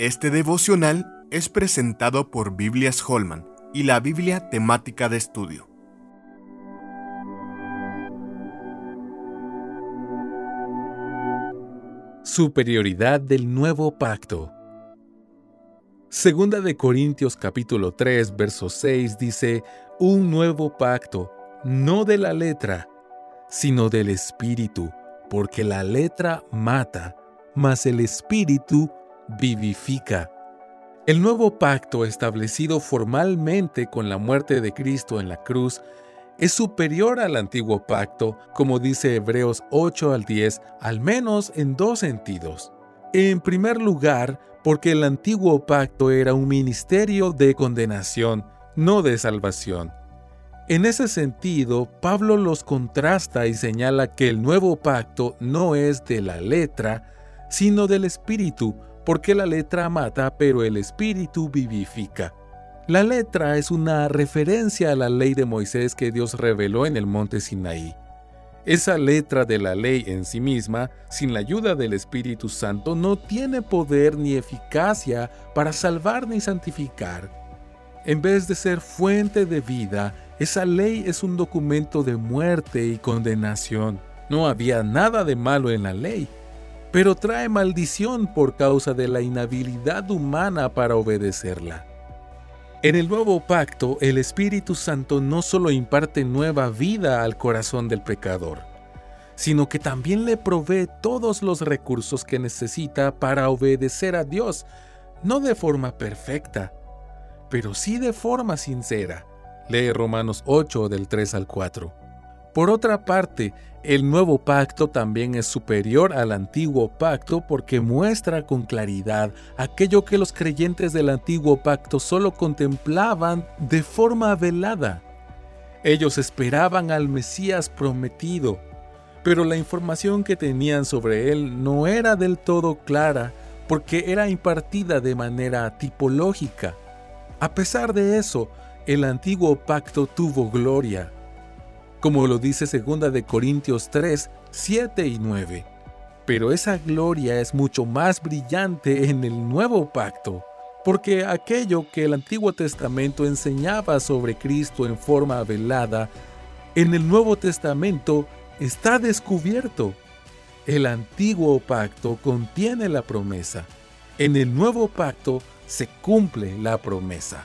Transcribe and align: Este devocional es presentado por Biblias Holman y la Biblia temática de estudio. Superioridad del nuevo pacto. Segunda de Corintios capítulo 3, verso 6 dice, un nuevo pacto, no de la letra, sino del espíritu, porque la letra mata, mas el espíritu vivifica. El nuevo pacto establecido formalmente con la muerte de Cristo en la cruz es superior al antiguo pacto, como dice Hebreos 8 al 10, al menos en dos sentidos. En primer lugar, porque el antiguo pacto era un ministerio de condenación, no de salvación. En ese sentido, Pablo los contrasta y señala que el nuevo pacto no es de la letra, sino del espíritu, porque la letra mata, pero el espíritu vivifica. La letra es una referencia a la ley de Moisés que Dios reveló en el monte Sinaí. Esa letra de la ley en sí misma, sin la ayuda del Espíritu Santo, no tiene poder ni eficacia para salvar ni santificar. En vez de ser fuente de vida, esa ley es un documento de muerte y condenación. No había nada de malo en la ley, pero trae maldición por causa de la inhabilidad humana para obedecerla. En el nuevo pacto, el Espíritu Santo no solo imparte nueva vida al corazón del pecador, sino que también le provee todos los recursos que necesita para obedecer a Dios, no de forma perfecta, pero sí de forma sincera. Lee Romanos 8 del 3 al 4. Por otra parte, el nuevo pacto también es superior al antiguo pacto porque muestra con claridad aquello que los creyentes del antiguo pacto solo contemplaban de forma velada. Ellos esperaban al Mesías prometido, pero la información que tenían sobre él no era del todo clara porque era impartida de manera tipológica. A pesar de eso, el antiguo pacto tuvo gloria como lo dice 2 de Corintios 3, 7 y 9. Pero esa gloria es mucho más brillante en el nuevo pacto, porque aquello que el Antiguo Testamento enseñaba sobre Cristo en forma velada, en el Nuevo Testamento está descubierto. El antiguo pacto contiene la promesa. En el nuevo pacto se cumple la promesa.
Este 0.00 0.30
devocional 0.30 1.26
es 1.30 1.50
presentado 1.50 2.30
por 2.30 2.56
Biblias 2.56 3.04
Holman 3.06 3.46
y 3.74 3.82
la 3.82 4.00
Biblia 4.00 4.48
temática 4.48 5.10
de 5.10 5.18
estudio. 5.18 5.68
Superioridad 12.22 13.20
del 13.20 13.52
nuevo 13.52 13.98
pacto. 13.98 14.50
Segunda 16.08 16.62
de 16.62 16.78
Corintios 16.78 17.36
capítulo 17.36 17.92
3, 17.92 18.34
verso 18.36 18.70
6 18.70 19.18
dice, 19.18 19.62
un 19.98 20.30
nuevo 20.30 20.78
pacto, 20.78 21.30
no 21.62 22.06
de 22.06 22.16
la 22.16 22.32
letra, 22.32 22.88
sino 23.50 23.90
del 23.90 24.08
espíritu, 24.08 24.90
porque 25.28 25.62
la 25.62 25.84
letra 25.84 26.42
mata, 26.50 27.14
mas 27.54 27.84
el 27.84 28.00
espíritu 28.00 28.90
vivifica. 29.38 30.30
El 31.06 31.22
nuevo 31.22 31.58
pacto 31.58 32.04
establecido 32.04 32.80
formalmente 32.80 33.86
con 33.86 34.08
la 34.08 34.18
muerte 34.18 34.60
de 34.60 34.72
Cristo 34.72 35.20
en 35.20 35.28
la 35.28 35.42
cruz 35.42 35.80
es 36.38 36.52
superior 36.52 37.20
al 37.20 37.36
antiguo 37.36 37.86
pacto, 37.86 38.38
como 38.54 38.78
dice 38.78 39.16
Hebreos 39.16 39.62
8 39.70 40.12
al 40.12 40.24
10, 40.24 40.60
al 40.80 41.00
menos 41.00 41.52
en 41.54 41.76
dos 41.76 41.98
sentidos. 41.98 42.72
En 43.12 43.40
primer 43.40 43.80
lugar, 43.80 44.38
porque 44.62 44.92
el 44.92 45.04
antiguo 45.04 45.66
pacto 45.66 46.10
era 46.10 46.32
un 46.32 46.48
ministerio 46.48 47.32
de 47.32 47.54
condenación, 47.54 48.44
no 48.76 49.02
de 49.02 49.18
salvación. 49.18 49.92
En 50.68 50.86
ese 50.86 51.08
sentido, 51.08 51.90
Pablo 52.00 52.36
los 52.36 52.62
contrasta 52.62 53.46
y 53.46 53.54
señala 53.54 54.14
que 54.14 54.28
el 54.28 54.40
nuevo 54.40 54.76
pacto 54.76 55.36
no 55.40 55.74
es 55.74 56.04
de 56.04 56.22
la 56.22 56.40
letra, 56.40 57.12
sino 57.50 57.86
del 57.86 58.04
espíritu, 58.04 58.76
porque 59.04 59.34
la 59.34 59.46
letra 59.46 59.88
mata, 59.88 60.36
pero 60.36 60.62
el 60.62 60.76
espíritu 60.76 61.48
vivifica. 61.48 62.34
La 62.86 63.02
letra 63.02 63.56
es 63.56 63.70
una 63.70 64.08
referencia 64.08 64.92
a 64.92 64.96
la 64.96 65.08
ley 65.08 65.34
de 65.34 65.44
Moisés 65.44 65.94
que 65.94 66.10
Dios 66.10 66.34
reveló 66.34 66.86
en 66.86 66.96
el 66.96 67.06
monte 67.06 67.40
Sinaí. 67.40 67.94
Esa 68.66 68.98
letra 68.98 69.44
de 69.44 69.58
la 69.58 69.74
ley 69.74 70.04
en 70.06 70.24
sí 70.24 70.40
misma, 70.40 70.90
sin 71.08 71.32
la 71.32 71.40
ayuda 71.40 71.74
del 71.74 71.92
Espíritu 71.92 72.48
Santo, 72.48 72.94
no 72.94 73.16
tiene 73.16 73.62
poder 73.62 74.18
ni 74.18 74.34
eficacia 74.34 75.30
para 75.54 75.72
salvar 75.72 76.28
ni 76.28 76.40
santificar. 76.40 77.30
En 78.04 78.20
vez 78.20 78.48
de 78.48 78.54
ser 78.54 78.80
fuente 78.80 79.46
de 79.46 79.60
vida, 79.60 80.14
esa 80.38 80.64
ley 80.64 81.04
es 81.06 81.22
un 81.22 81.36
documento 81.36 82.02
de 82.02 82.16
muerte 82.16 82.86
y 82.86 82.98
condenación. 82.98 84.00
No 84.28 84.46
había 84.46 84.82
nada 84.82 85.24
de 85.24 85.36
malo 85.36 85.70
en 85.70 85.82
la 85.82 85.92
ley, 85.92 86.28
pero 86.92 87.14
trae 87.14 87.48
maldición 87.48 88.26
por 88.26 88.56
causa 88.56 88.94
de 88.94 89.08
la 89.08 89.20
inhabilidad 89.20 90.10
humana 90.10 90.68
para 90.68 90.96
obedecerla. 90.96 91.86
En 92.82 92.96
el 92.96 93.08
nuevo 93.08 93.40
pacto, 93.40 93.98
el 94.00 94.18
Espíritu 94.18 94.74
Santo 94.74 95.20
no 95.20 95.42
solo 95.42 95.70
imparte 95.70 96.24
nueva 96.24 96.70
vida 96.70 97.22
al 97.22 97.36
corazón 97.36 97.88
del 97.88 98.02
pecador, 98.02 98.60
sino 99.34 99.68
que 99.68 99.78
también 99.78 100.24
le 100.24 100.36
provee 100.36 100.88
todos 101.02 101.42
los 101.42 101.60
recursos 101.60 102.24
que 102.24 102.38
necesita 102.38 103.14
para 103.14 103.50
obedecer 103.50 104.16
a 104.16 104.24
Dios, 104.24 104.66
no 105.22 105.40
de 105.40 105.54
forma 105.54 105.96
perfecta, 105.98 106.72
pero 107.50 107.74
sí 107.74 107.98
de 107.98 108.12
forma 108.12 108.56
sincera. 108.56 109.26
Lee 109.68 109.92
Romanos 109.92 110.42
8 110.46 110.88
del 110.88 111.06
3 111.06 111.34
al 111.34 111.46
4. 111.46 111.99
Por 112.52 112.68
otra 112.68 113.04
parte, 113.04 113.54
el 113.84 114.10
nuevo 114.10 114.38
pacto 114.38 114.88
también 114.88 115.36
es 115.36 115.46
superior 115.46 116.12
al 116.12 116.32
antiguo 116.32 116.88
pacto 116.88 117.40
porque 117.40 117.80
muestra 117.80 118.44
con 118.44 118.62
claridad 118.62 119.30
aquello 119.56 120.04
que 120.04 120.18
los 120.18 120.32
creyentes 120.32 120.92
del 120.92 121.08
antiguo 121.08 121.62
pacto 121.62 122.00
solo 122.00 122.32
contemplaban 122.32 123.46
de 123.58 123.82
forma 123.82 124.34
velada. 124.34 125.00
Ellos 125.84 126.18
esperaban 126.18 126.90
al 126.90 127.08
Mesías 127.08 127.70
prometido, 127.70 128.58
pero 129.22 129.44
la 129.44 129.56
información 129.56 130.24
que 130.24 130.36
tenían 130.36 130.84
sobre 130.84 131.30
él 131.30 131.62
no 131.62 131.86
era 131.86 132.16
del 132.16 132.36
todo 132.36 132.80
clara 132.80 133.32
porque 133.68 134.06
era 134.08 134.28
impartida 134.28 135.00
de 135.00 135.14
manera 135.14 135.78
tipológica. 135.78 136.74
A 137.38 137.54
pesar 137.54 137.94
de 137.94 138.18
eso, 138.18 138.50
el 138.86 139.04
antiguo 139.04 139.56
pacto 139.56 140.06
tuvo 140.06 140.50
gloria 140.50 141.12
como 142.00 142.26
lo 142.26 142.38
dice 142.38 142.66
2 142.78 143.12
de 143.12 143.22
Corintios 143.22 143.90
3, 143.90 144.30
7 144.50 145.06
y 145.06 145.18
9. 145.18 145.64
Pero 146.26 146.52
esa 146.52 146.78
gloria 146.78 147.40
es 147.40 147.54
mucho 147.54 147.84
más 147.84 148.22
brillante 148.22 149.10
en 149.10 149.24
el 149.24 149.48
nuevo 149.48 149.90
pacto, 149.90 150.44
porque 150.84 151.24
aquello 151.24 151.86
que 151.92 152.04
el 152.04 152.14
Antiguo 152.14 152.52
Testamento 152.52 153.26
enseñaba 153.26 154.00
sobre 154.00 154.34
Cristo 154.34 154.86
en 154.86 154.96
forma 154.96 155.42
velada, 155.44 156.08
en 156.74 156.94
el 156.94 157.06
Nuevo 157.06 157.36
Testamento 157.36 158.26
está 158.60 158.98
descubierto. 158.98 159.92
El 160.66 160.86
antiguo 160.86 161.58
pacto 161.58 162.16
contiene 162.22 162.88
la 162.88 163.02
promesa. 163.02 163.64
En 164.18 164.36
el 164.36 164.54
nuevo 164.54 164.86
pacto 164.86 165.42
se 165.66 165.88
cumple 165.88 166.56
la 166.58 166.78
promesa. 166.78 167.44